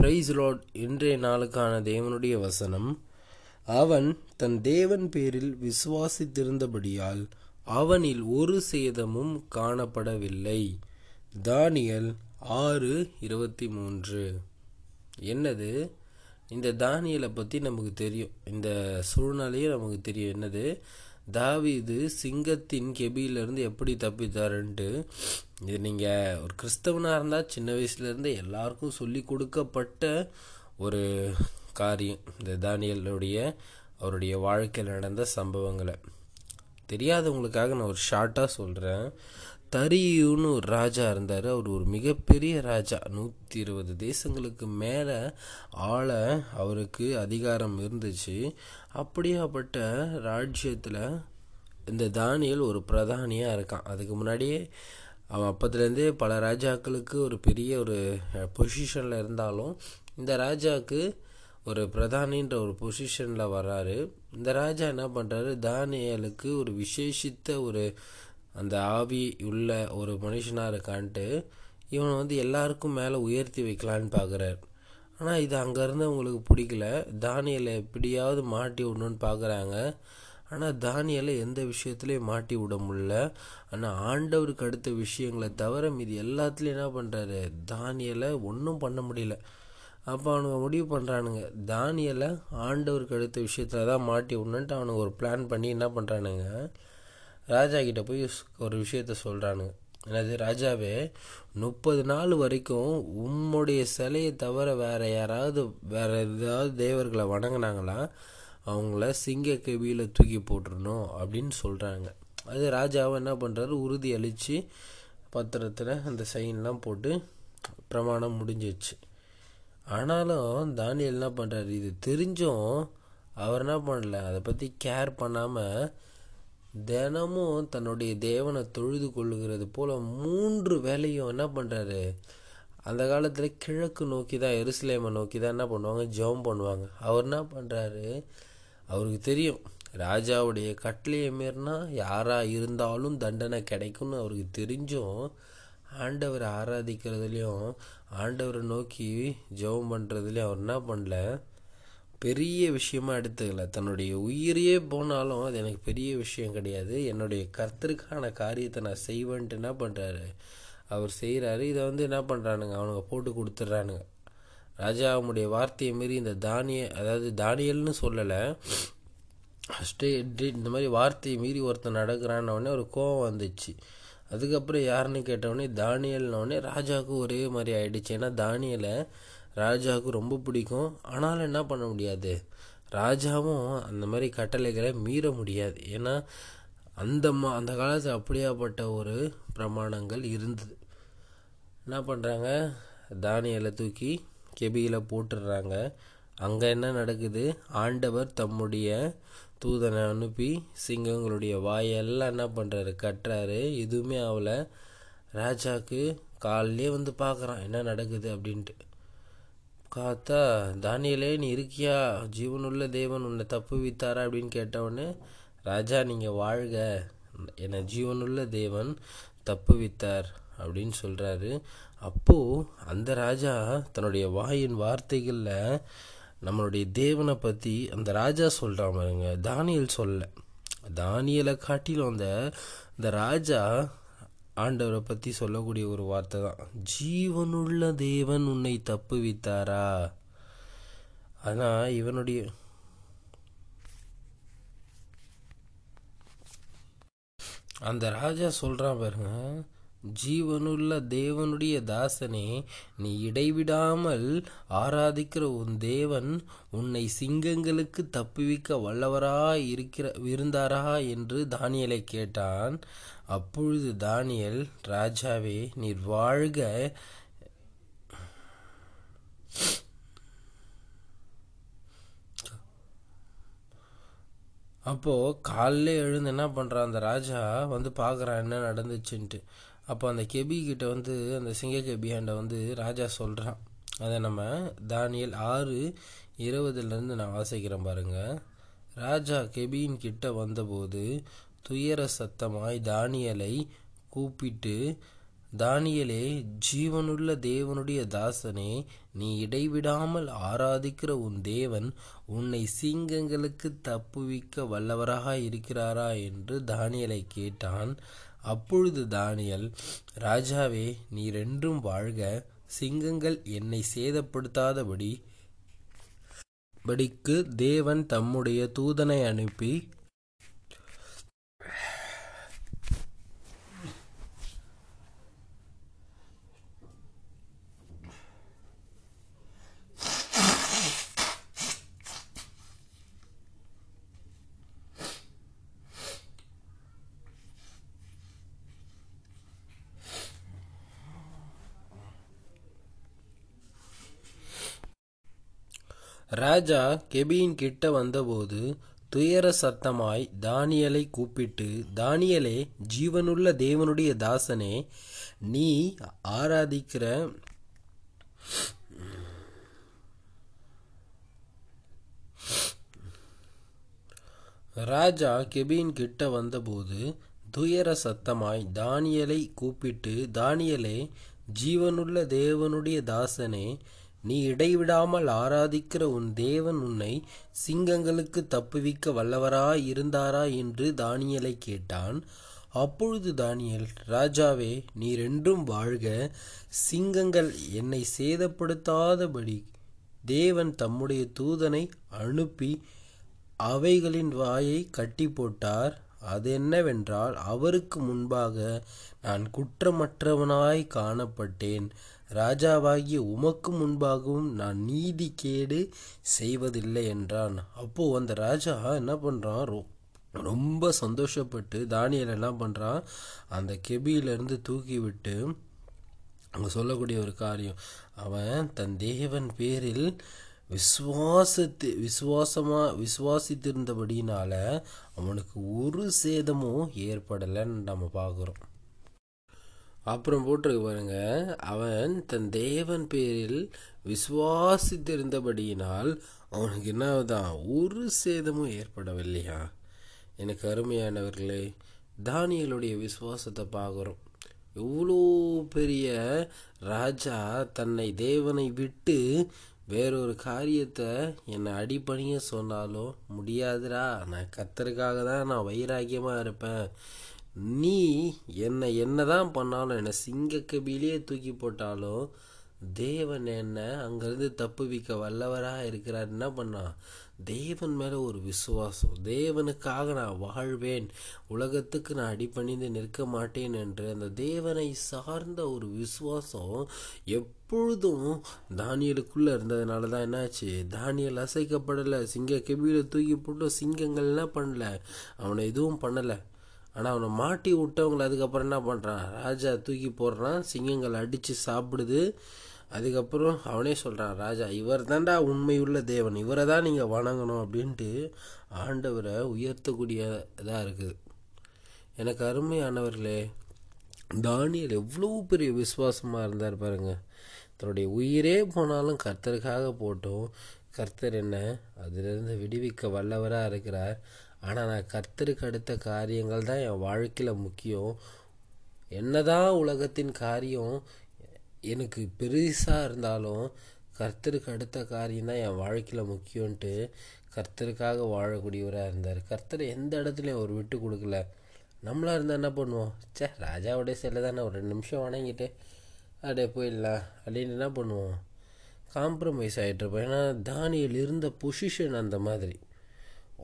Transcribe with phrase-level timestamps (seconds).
[0.00, 3.02] Price Lord இன்றைய நாளுக்கான தேவனுடைய வசனம்
[3.64, 7.26] அவன் தன் தேவன் பேரில் விசுவாசித்திருந்தபடியால்
[7.64, 10.78] அவனில் ஒரு சேதமும் காணப்படவில்லை.
[11.42, 14.40] தானியல் ஆறு இருபத்தி மூன்று
[15.20, 15.90] என்னது?
[16.48, 18.30] இந்த தானியலை பற்றி நமக்கு தெரியும்.
[18.44, 20.42] இந்த சூழ்நிலையே நமக்கு தெரியும்.
[20.42, 20.80] என்னது?
[21.30, 25.06] தாவீது சிங்கத்தின் கெபியிலிருந்து எப்படி தப்பித்தாருன்ட்டு
[25.62, 30.30] இது நீங்கள் ஒரு கிறிஸ்தவனாக இருந்தால் சின்ன வயசுலேருந்து எல்லாருக்கும் சொல்லி கொடுக்கப்பட்ட
[30.78, 31.32] ஒரு
[31.72, 32.18] காரியம்.
[32.44, 33.56] இந்த தானியலுடைய
[33.98, 35.94] அவருடைய வாழ்க்கையில் நடந்த சம்பவங்களை.
[36.88, 39.12] தெரியாதவங்களுக்காக நான் ஒரு ஷார்ட்டாக சொல்கிறேன்
[39.76, 41.46] தரியுன்னு ஒரு ராஜா இருந்தார்.
[41.46, 42.98] அவர் ஒரு மிகப்பெரிய ராஜா.
[43.10, 45.18] நூற்றி இருபது தேசங்களுக்கு மேலே
[45.70, 48.54] ஆள அவருக்கு அதிகாரம் இருந்துச்சு.
[48.94, 49.76] அப்படியாப்பட்ட
[50.20, 51.20] ராஜ்யத்தில்
[51.86, 53.84] இந்த தானியல் ஒரு பிரதானியாக இருக்கான்.
[53.84, 54.68] அதுக்கு முன்னாடியே
[55.28, 58.16] அவன் அப்பத்துலேருந்தே பல ராஜாக்களுக்கு ஒரு பெரிய ஒரு
[58.58, 59.76] பொசிஷனில் இருந்தாலும்
[60.16, 61.16] இந்த ராஜாவுக்கு
[61.64, 63.96] ஒரு பிரதானின்ற ஒரு பொசிஷனில் வர்றாரு.
[64.36, 67.94] இந்த ராஜா என்ன பண்ணுறாரு தானியலுக்கு ஒரு விசேஷித்த ஒரு
[68.52, 71.26] அந்த ஆவி உள்ள ஒரு மனுஷனாக இருக்கான்ட்டு
[71.88, 74.58] இவனை வந்து எல்லாருக்கும் மேலே உயர்த்தி வைக்கலான்னு பார்க்குறாரு
[75.18, 76.84] ஆனால் இது அங்கேருந்து அவங்களுக்கு பிடிக்கல.
[77.20, 79.76] தானியலை எப்படியாவது மாட்டி விடணுன்னு பார்க்குறாங்க
[80.50, 83.14] ஆனால் தானியலை எந்த விஷயத்துலையும் மாட்டி விட முடில
[83.70, 87.40] ஆனால் ஆண்டவருக்கு அடுத்த விஷயங்களை தவிர மீது எல்லாத்துலேயும் என்ன பண்ணுறாரு
[87.72, 89.36] தானியலை ஒன்றும் பண்ண முடியல.
[90.04, 92.28] அப்போ அவனுங்க முடிவு பண்ணுறானுங்க தானியலை
[92.66, 96.46] ஆண்டவருக்கு அடுத்த விஷயத்தில் தான் மாட்டி விடணுன்ட்டு அவனுங்க ஒரு பிளான் பண்ணி என்ன பண்ணுறானுங்க
[97.50, 98.24] ராஜா கிட்ட போய்
[98.58, 99.72] ஒரு விஷயத்த சொல்கிறானுங்க
[100.06, 100.94] என்னது ராஜாவே
[101.54, 107.98] முப்பது நாள் வரைக்கும் உம்முடைய சிலையை தவிர வேற யாராவது வேறு ஏதாவது தேவர்களை வணங்கினாங்களா?
[108.66, 112.08] அவங்கள சிங்க கவியில் தூக்கி போட்டுருணும் அப்படின்னு சொல்கிறாங்க
[112.46, 114.56] அது ராஜாவை என்ன பண்ணுறாரு உறுதி அளித்து
[115.32, 117.10] பத்திரத்தில் அந்த சைன்லாம் போட்டு
[117.88, 118.94] பிரமாணம் முடிஞ்சிச்சு
[119.88, 122.88] ஆனாலும் தானியல் என்ன பண்ணுறாரு இது தெரிஞ்சும்
[123.34, 124.26] அவர் என்ன பண்ணல.
[124.26, 125.92] அதை பற்றி கேர் பண்ணாமல்
[126.86, 132.02] தினமும் தன்னுடைய தேவனை தொழுது கொள்ளுகிறது போல் மூன்று வேலையும் என்ன பண்ணுறாரு
[132.82, 136.04] அந்த காலத்தில் கிழக்கு நோக்கி தான் எருசலேமை நோக்கி தான் என்ன பண்ணுவாங்க?
[136.18, 136.86] ஜெபம் பண்ணுவாங்க.
[137.00, 138.24] அவர் என்ன பண்ணுறாரு
[138.88, 139.60] அவருக்கு தெரியும்
[139.98, 145.30] ராஜாவுடைய கட்டளையை மீறினா யாராக இருந்தாலும் தண்டனை கிடைக்கும்னு அவருக்கு தெரிஞ்சும்
[145.98, 147.74] ஆண்டவரை ஆராதிக்கிறதுலையும்
[148.14, 151.40] ஆண்டவரை நோக்கி ஜெபம் பண்ணுறதுலையும் அவர் என்ன பண்ணல?
[152.24, 153.62] பெரிய விஷயமா எடுத்துக்கல.
[153.76, 156.96] தன்னுடைய உயிரையே போனாலும் அது எனக்கு பெரிய விஷயம் கிடையாது.
[157.12, 160.26] என்னுடைய கர்த்தருக்கான காரியத்தை நான் செய்வேன்ட்டு என்ன பண்ணுறாரு
[160.94, 164.04] அவர் செய்கிறாரு இதை வந்து என்ன பண்ணுறானுங்க அவனுங்க போட்டு கொடுத்துட்றானுங்க.
[164.82, 168.42] ராஜாவுடைய வார்த்தையை மீறி இந்த தானிய அதாவது தானியல்னு சொல்லலை.
[169.72, 170.08] ஃபஸ்ட்டு
[170.58, 173.72] இந்த மாதிரி வார்த்தையை மீறி ஒருத்தன் நடக்கிறான்னொடனே ஒரு கோவம் வந்துச்சு.
[174.34, 178.12] அதுக்கப்புறம் யாருன்னு கேட்டவொடனே தானியல்னோடனே ராஜாவுக்கு ஒரே மாதிரி ஆயிடுச்சு.
[178.16, 178.94] ஏன்னா தானியலை
[179.56, 180.98] ராஜாவுக்கு ரொம்ப பிடிக்கும்.
[181.02, 182.42] ஆனாலும் என்ன பண்ண முடியாது?
[182.92, 185.80] ராஜாவும் அந்த மாதிரி கட்டளைகளை மீற முடியாது.
[185.88, 186.24] ஏன்னா
[186.94, 190.78] அந்த மா அந்த காலத்தில் அப்படியாப்பட்ட ஒரு பிரமாணங்கள் இருந்தது.
[191.86, 192.72] என்ன பண்ணுறாங்க
[193.20, 194.24] தானியலை தூக்கி
[194.60, 195.92] கெபியில் போட்டுடுறாங்க.
[196.36, 197.58] அங்கே என்ன நடக்குது?
[197.68, 199.14] ஆண்டவர் தம்முடைய
[199.64, 203.78] தூதனை அனுப்பி சிங்கங்களுடைய வாயெல்லாம் என்ன பண்ணுறாரு கட்டுறாரு.
[203.78, 204.66] எதுவுமே அவளை
[205.34, 207.62] ராஜாவுக்கு காலிலே வந்து பார்க்குறான்.
[207.62, 208.74] என்ன நடக்குது அப்படின்ட்டு.
[209.96, 210.42] காத்தா
[210.80, 212.28] தானியலே நீ இருக்கியா?
[212.36, 214.22] ஜீவனுள்ள தேவன் உன்னை தப்பு வித்தாரா?
[214.24, 215.16] அப்படின்னு கேட்டவுடனே
[215.62, 217.06] ராஜா நீங்கள் வாழ்க.
[217.54, 218.96] என்னை ஜீவனுள்ள தேவன்
[219.42, 220.24] தப்பு வித்தார்.
[220.58, 221.60] அப்படின்னு சொல்கிறாரு
[221.98, 225.80] அப்போது அந்த ராஜா தன்னுடைய வாயின் வார்த்தைகளில்
[226.44, 230.28] நம்மளுடைய தேவனை பற்றி அந்த ராஜா சொல்கிறான் பாருங்க தானியல் சொல்ல.
[230.94, 232.52] தானியலை காட்டிலும் அந்த
[232.96, 233.88] இந்த ராஜா
[234.60, 236.60] ஆண்டவரை பற்றி சொல்லக்கூடிய ஒரு வார்த்தை தான்.
[236.90, 239.84] ஜீவனுள்ள தேவன் உன்னை தப்பு வித்தாரா
[241.42, 242.40] ஆனால் இவனுடைய
[247.82, 249.28] அந்த ராஜா சொல்கிறான் பாருங்க
[250.04, 252.64] ஜீவனுள்ள தேவனுடைய தாசனே
[252.96, 262.78] நீ இடைவிடாமல் ஆராதிக்கிற உன் தேவன் உன்னை சிங்கங்களுக்கு தப்புவிக்க வல்லவரா இருக்கிற இருந்தாரா என்று தானியலை கேட்டான்.
[263.26, 266.92] அப்பொழுது தானியல் ராஜாவே நீர் வாழ்க.
[274.84, 277.64] அப்போது காலைல எழுந்து என்ன பண்ணுறான் அந்த ராஜா?
[277.64, 279.42] வந்து பார்க்குறான் என்ன நடந்துச்சுன்ட்டு.
[279.90, 283.60] அப்போ அந்த கெபி கிட்ட வந்து அந்த சிங்க கெபியாண்ட வந்து ராஜா சொல்கிறான்
[283.98, 284.42] அதை நம்ம
[284.88, 285.78] தானியல் ஆறு
[286.38, 288.34] இருபதுலேருந்து நான் வாசிக்கிறேன் பாருங்கள்
[288.96, 291.04] ராஜா கெபியின் கிட்ட வந்தபோது
[291.62, 293.54] துயர சத்தமாய் தானியலை
[294.08, 294.76] கூப்பிட்டு
[295.58, 296.24] தானியலே
[296.66, 298.72] ஜீவனுள்ள தேவனுடைய தாசனே
[299.12, 301.88] நீ இடைவிடாமல் ஆராதிக்கிற உன் தேவன்
[302.26, 306.08] உன்னை சிங்கங்களுக்கு தப்புவிக்க வல்லவராக இருக்கிறாரா?
[306.24, 307.92] என்று தானியலை கேட்டான்.
[308.42, 309.66] அப்பொழுது தானியல்
[310.18, 312.22] ராஜாவே நீர் என்றும் வாழ்க
[312.66, 315.12] சிங்கங்கள் என்னை சேதப்படுத்தாதபடி
[316.84, 319.72] படிக்கு தேவன் தம்முடைய தூதனை அனுப்பி
[346.30, 346.80] ராஜா
[347.12, 348.60] கெபியின் கிட்ட வந்தபோது
[349.10, 352.58] துயர சத்தமாய் தானியலை கூப்பிட்டு தானியலே
[352.94, 354.74] ஜீவனுள்ள தேவனுடைய தாசனே
[355.46, 355.68] நீ
[356.34, 357.04] ஆராதிக்கிற
[364.86, 366.98] ராஜா கெபியின் கிட்ட வந்தபோது
[367.50, 370.98] துயர சத்தமாய் தானியலை கூப்பிட்டு தானியலே
[371.60, 373.66] ஜீவனுள்ள தேவனுடைய தாசனே
[374.22, 377.12] நீ இடைவிடாமல் ஆராதிக்கிற உன் தேவன் உன்னை
[377.66, 382.18] சிங்கங்களுக்கு தப்புவிக்க வல்லவராய் இருந்தாரா என்று தானியலை கேட்டான்.
[382.72, 386.06] அப்பொழுது தானியல் ராஜாவே நீர் என்றும் வாழ்க.
[386.68, 389.58] சிங்கங்கள் என்னை சேதப்படுத்தாதபடி
[390.24, 392.82] தேவன் தம்முடைய தூதனை அனுப்பி
[393.56, 398.56] அவைகளின் வாயை கட்டி போட்டார் அது என்னவென்றால் அவருக்கு முன்பாக
[399.22, 401.86] நான் குற்றமற்றவனாய் காணப்பட்டேன்.
[402.32, 405.88] ராஜாவாகிய உமக்கு முன்பாகவும் நான் நீதி கேடு
[406.20, 407.68] செய்வதில்லை என்றான்.
[407.74, 409.86] அப்போது அந்த ராஜா என்ன பண்ணுறான் ரொ-
[410.32, 413.02] ரொம்ப சந்தோஷப்பட்டு தானியல் என்ன பண்ணுறான்
[413.48, 415.56] அந்த கெபியிலேருந்து தூக்கி விட்டு
[416.66, 417.76] சொல்லக்கூடிய ஒரு காரியம்
[418.16, 420.16] அவன் தன் தேவன் பேரில்
[420.70, 424.82] விசுவாசத்து விசுவாசமாக விசுவாசித்திருந்தபடினால
[425.14, 428.60] அவனுக்கு ஒரு சேதமும் ஏற்படலைன்னு நம்ம பார்க்குறோம்.
[430.04, 431.56] அப்புறம் போட்டிருக்கு பாருங்க.
[431.56, 433.72] அவன் தன் தேவன் பேரில்
[434.04, 436.20] விசுவாசித்திருந்தபடியினால்
[436.50, 437.24] அவனுக்கு என்ன
[437.66, 439.70] ஒரு சேதமும் ஏற்படவில்லையா?
[440.36, 441.74] எனக்கு அருமையானவர்களே
[442.24, 444.16] தானியலுடைய விசுவாசத்தை பார்க்குறோம்.
[444.74, 446.14] எவ்வளோ பெரிய
[446.78, 449.46] ராஜா தன்னை தேவனை விட்டு
[449.86, 456.88] வேறொரு காரியத்தை என்னை அடிப்பணிய சொன்னாலும் முடியாதுடா நான் கத்தருக்காக தான் நான் வைராக்கியமாக இருப்பேன்.
[457.54, 462.30] நீ என்னை என்னதான் பண்ணாலும் என்னை சிங்கக்கபிலே தூக்கி போட்டாலும்
[462.92, 466.28] தேவன் என்ன அங்கேருந்து தப்புவிக்க வல்லவராக இருக்கிறார்.
[466.28, 466.94] என்ன பண்ணான்
[467.44, 469.10] தேவன் மேலே ஒரு விசுவாசம்.
[469.24, 471.08] தேவனுக்காக நான் வாழ்வேன்.
[471.46, 476.88] உலகத்துக்கு நான் அடிபணிந்து நிற்க மாட்டேன் என்று அந்த தேவனை சார்ந்த ஒரு விசுவாசம்
[477.24, 478.42] எப்பொழுதும்
[478.76, 480.86] தானியலுக்குள்ளே இருந்ததுனால தான் என்னாச்சு?
[480.88, 482.22] தானியல் அசைக்கப்படலை.
[482.22, 485.00] சிங்க கெபியில் தூக்கி போட்டு சிங்கங்கள் என்ன பண்ணல?
[485.36, 486.42] அவனை எதுவும் பண்ணலை.
[486.94, 492.22] ஆனால் அவனை மாட்டி விட்டவங்களை அதுக்கப்புறம் என்ன பண்ணுறான் ராஜா தூக்கி போடுறான் சிங்கங்கள் அடித்து சாப்பிடுது.
[492.96, 496.36] அதுக்கப்புறம் அவனே சொல்கிறான் ராஜா இவர் தான்டா உண்மையுள்ள தேவன்.
[496.44, 498.08] இவரை தான் நீங்கள் வணங்கணும் அப்படின்ட்டு
[498.84, 500.20] ஆண்டவரை உயர்த்தக்கூடிய
[500.62, 501.16] இதாக இருக்குது.
[502.20, 503.38] எனக்கு அருமையானவர்களே
[504.46, 507.22] தானியல் எவ்வளோ பெரிய விசுவாசமாக இருந்தார் பாருங்கள்
[507.78, 510.46] தன்னுடைய உயிரே போனாலும் கர்த்தருக்காக போட்டோம்.
[510.96, 511.56] கர்த்தர் என்ன
[512.04, 514.16] அதிலிருந்து விடுவிக்க வல்லவராக இருக்கிறார்.
[514.60, 518.12] ஆனால் நான் கர்த்தருக்கு அடுத்த காரியங்கள் தான் என் வாழ்க்கையில் முக்கியம்.
[519.08, 520.96] என்னதான் உலகத்தின் காரியம்
[521.92, 523.64] எனக்கு பெருசாக இருந்தாலும்
[524.18, 526.92] கர்த்தருக்கு அடுத்த காரியம் தான் என் வாழ்க்கையில் முக்கியன்ட்டு
[527.54, 529.40] கர்த்தருக்காக வாழக்கூடியவராக இருந்தார்.
[529.48, 531.38] கர்த்தர் எந்த இடத்துலையும் அவர் விட்டு கொடுக்கல.
[532.06, 533.10] நம்மளாக இருந்தால் என்ன பண்ணுவோம்?
[533.38, 535.66] சே ராஜாவுடைய சிலை தானே ஒரு ரெண்டு நிமிஷம் வணங்கிட்டு
[536.42, 538.36] அப்படியே போயிடலாம் அப்படின்னு என்ன பண்ணுவோம்?
[539.14, 542.76] காம்ப்ரமைஸ் ஆகிட்டு இருப்போம் ஏன்னா தானியல் இருந்த பொசிஷன் அந்த மாதிரி.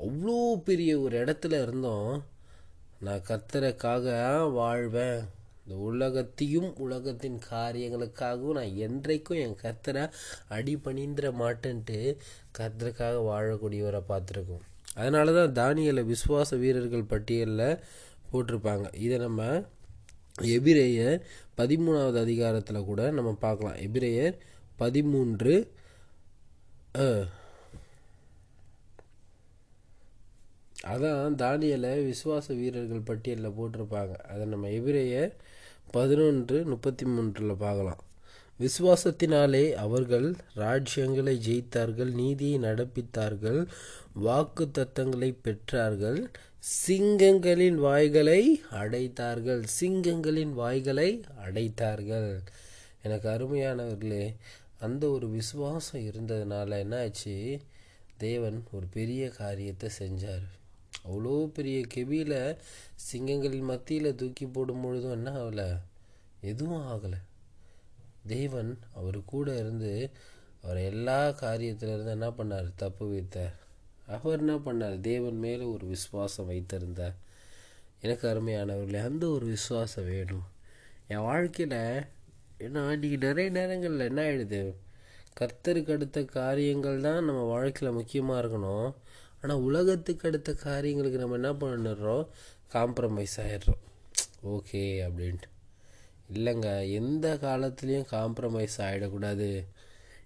[0.04, 0.38] அவ்வளோ
[0.68, 2.12] பெரிய ஒரு இடத்துல இருந்தோம்.
[3.06, 4.06] நான் கர்த்தருக்காக
[4.58, 5.20] வாழ்வேன்.
[5.62, 10.04] இந்த உலகத்தையும் உலகத்தின் காரியங்களுக்காகவும் நான் என்றைக்கும் என் கர்த்தரை
[10.56, 11.98] அடிபணிந்திர மாட்டேன்ட்டு
[12.58, 14.64] கர்த்தருக்காக வாழக்கூடியவரை பார்த்துருக்கோம்.
[15.00, 17.80] அதனால தான் தானியலை விசுவாச வீரர்கள் பட்டியலில்
[18.30, 18.86] போட்டிருப்பாங்க.
[19.04, 19.42] இதை நம்ம
[20.56, 21.18] எபிரேயர்
[21.60, 23.80] பதிமூணாவது அதிகாரத்தில் கூட நம்ம பார்க்கலாம்.
[23.86, 24.36] எபிரேயர்
[24.82, 25.54] பதிமூன்று
[30.92, 34.14] அதான் தானியலை விசுவாச வீரர்கள் பட்டியலில் போட்டிருப்பாங்க.
[34.32, 35.32] அதை நம்ம எபிரேயர்
[35.90, 38.02] பதினொன்று முப்பத்தி மூன்றில் பார்க்கலாம்.
[38.60, 43.60] விசுவாசத்தினாலே அவர்கள் ராஜ்யங்களை ஜெயித்தார்கள் நீதியை நடப்பித்தார்கள்
[44.26, 46.20] வாக்கு தத்தங்களை பெற்றார்கள்
[46.88, 51.10] சிங்கங்களின் வாய்களை அடைத்தார்கள் சிங்கங்களின் வாய்களை
[51.46, 52.30] அடைத்தார்கள்.
[53.02, 54.24] எனக்கு அருமையானவர்களே
[54.78, 57.36] அந்த ஒரு விசுவாசம் இருந்ததுனால என்னாச்சு?
[58.16, 60.46] தேவன் ஒரு பெரிய காரியத்தை செஞ்சார்.
[61.08, 62.56] அவ்வளோ பெரிய கெபியில்
[63.12, 65.68] சிங்கங்களின் மத்தியில் தூக்கி போடும் பொழுதும் என்ன ஆகலை?
[66.40, 67.20] எதுவும் ஆகலை.
[68.26, 70.10] தேவன் அவர் கூட இருந்து
[70.62, 72.72] அவர் எல்லா காரியத்திலிருந்து என்ன பண்ணார்?
[72.76, 73.54] தப்பு வைத்தார்.
[74.06, 75.00] அவர் என்ன பண்ணார்?
[75.00, 77.14] தேவன் மேலே ஒரு விசுவாசம் வைத்திருந்தார்.
[78.00, 80.46] எனக்கு அருமையானவர்களே அந்த ஒரு விசுவாசம் வேணும்.
[81.08, 81.78] என் வாழ்க்கையில்
[82.58, 84.74] ஏன்னா இன்றைக்கி நிறைய நேரங்களில் என்ன ஆகிடுது
[85.40, 88.94] கர்த்தருக்கு அடுத்த காரியங்கள் தான் நம்ம வாழ்க்கையில் முக்கியமாக இருக்கணும்.
[89.40, 92.24] ஆனால் உலகத்துக்கு அடுத்த காரியங்களுக்கு நம்ம என்ன பண்ணிடுறோம்?
[92.76, 93.82] காம்ப்ரமைஸ் ஆகிடுறோம்
[94.54, 95.50] ஓகே அப்படின்ட்டு.
[96.36, 96.68] இல்லைங்க
[97.00, 99.48] எந்த காலத்துலேயும் காம்ப்ரமைஸ் ஆகிடக்கூடாது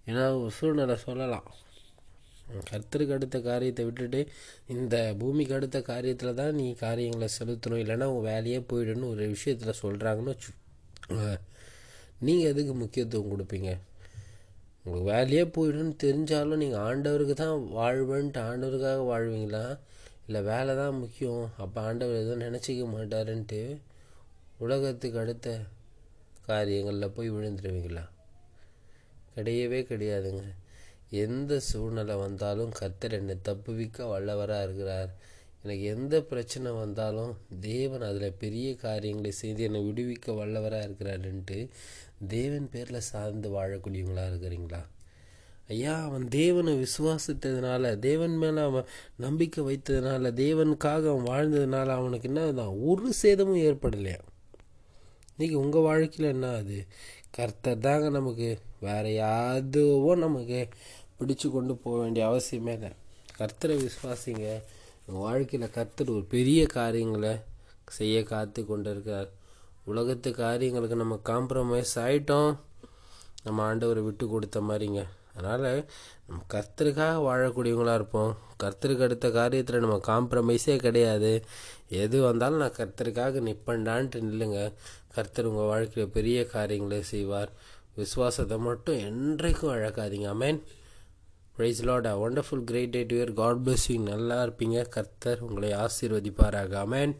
[0.09, 1.49] ஏன்னா ஒரு சூழ்நிலை சொல்லலாம்.
[2.71, 4.21] கர்த்தருக்கு அடுத்த காரியத்தை விட்டுட்டு
[4.75, 7.83] இந்த பூமிக்கு அடுத்த காரியத்தில் தான் நீ காரியங்களை செலுத்தணும்.
[7.85, 10.51] இல்லைன்னா உன் வேலையே போயிடுன்னு ஒரு விஷயத்தில் சொல்கிறாங்கன்னு வச்சு
[12.27, 13.71] நீங்கள் எதுக்கு முக்கியத்துவம் கொடுப்பீங்க?
[14.85, 19.65] உங்களுக்கு வேலையே போயிடுன்னு தெரிஞ்சாலும் நீங்கள் ஆண்டவருக்கு தான் வாழ்வேன்ட்டு ஆண்டவருக்காக வாழ்வீங்களா?
[20.27, 21.51] இல்லை வேலை தான் முக்கியம்.
[21.59, 23.81] அப்போ ஆண்டவர் எதுவும் நினச்சிக்க மாட்டாருன்ட்டு
[24.59, 25.59] உலகத்துக்கு அடுத்த
[26.47, 28.05] காரியங்களில் போய் விழுந்துருவீங்களா?
[29.37, 30.45] கிடையவே கிடையாதுங்க.
[31.25, 35.11] எந்த சூழ்நிலை வந்தாலும் கர்த்தர் என்னை தப்புவிக்க வல்லவராக இருக்கிறார்.
[35.63, 41.69] எனக்கு எந்த பிரச்சனை வந்தாலும் தேவன் அதில் பெரிய காரியங்களை செய்து என்னை விடுவிக்க வல்லவராக இருக்கிறாருன்ட்டு
[42.29, 44.81] தேவன் பேரில் சார்ந்து வாழக்கூடியவங்களாக இருக்கிறீங்களா?
[45.69, 48.85] ஐயா அவன் தேவனை விசுவாசித்ததுனால தேவன் மேலே அவன்
[49.17, 54.19] நம்பிக்கை வைத்ததுனால தேவனுக்காக அவன் வாழ்ந்ததுனால அவனுக்கு என்ன தான் ஒரு சேதமும் ஏற்படலையா?
[55.39, 56.87] இன்றைக்கி உங்கள் வாழ்க்கையில் என்ன அது
[57.31, 60.69] கர்த்தர் தாங்க நமக்கு வேறு யாதுவோ நமக்கு
[61.19, 62.91] பிடிச்சு கொண்டு போக வேண்டிய அவசியமே இல்லை.
[63.39, 64.63] கர்த்தரை விசுவாசிங்க.
[65.11, 67.31] உங்கள் வாழ்க்கையில் கர்த்தர் ஒரு பெரிய காரியங்களை
[67.97, 69.31] செய்ய காத்து கொண்டு இருக்கார்
[69.91, 72.51] உலகத்து காரியங்களுக்கு நம்ம காம்ப்ரமைஸ் ஆகிட்டோம்
[73.47, 75.03] நம்ம ஆண்டவரை விட்டு கொடுத்த மாதிரிங்க.
[75.35, 75.67] அதனால்
[76.27, 78.33] நம்ம கர்த்தருக்காக வாழக்கூடியவங்களாக இருப்போம்.
[78.63, 81.33] கர்த்தருக்கு அடுத்த காரியத்தில் நம்ம காம்ப்ரமைஸே கிடையாது.
[82.03, 84.61] எது வந்தாலும் நான் கர்த்தருக்காக நிற்பேன்டான்ட்டு நில்லுங்க.
[85.17, 87.53] கர்த்தர் உங்கள் வாழ்க்கையில் பெரிய காரியங்களை செய்வார்.
[87.97, 90.61] விசுவாசத்தை மட்டும் என்றைக்கும் அழகாதீங்க amen
[91.61, 94.89] praise lord a wonderful great day to year God bless you நல்லா இருப்பீங்க.
[94.89, 96.73] கர்த்தர் உங்களை ஆசீர்வதிப்பாராக.
[96.85, 97.13] அமேன்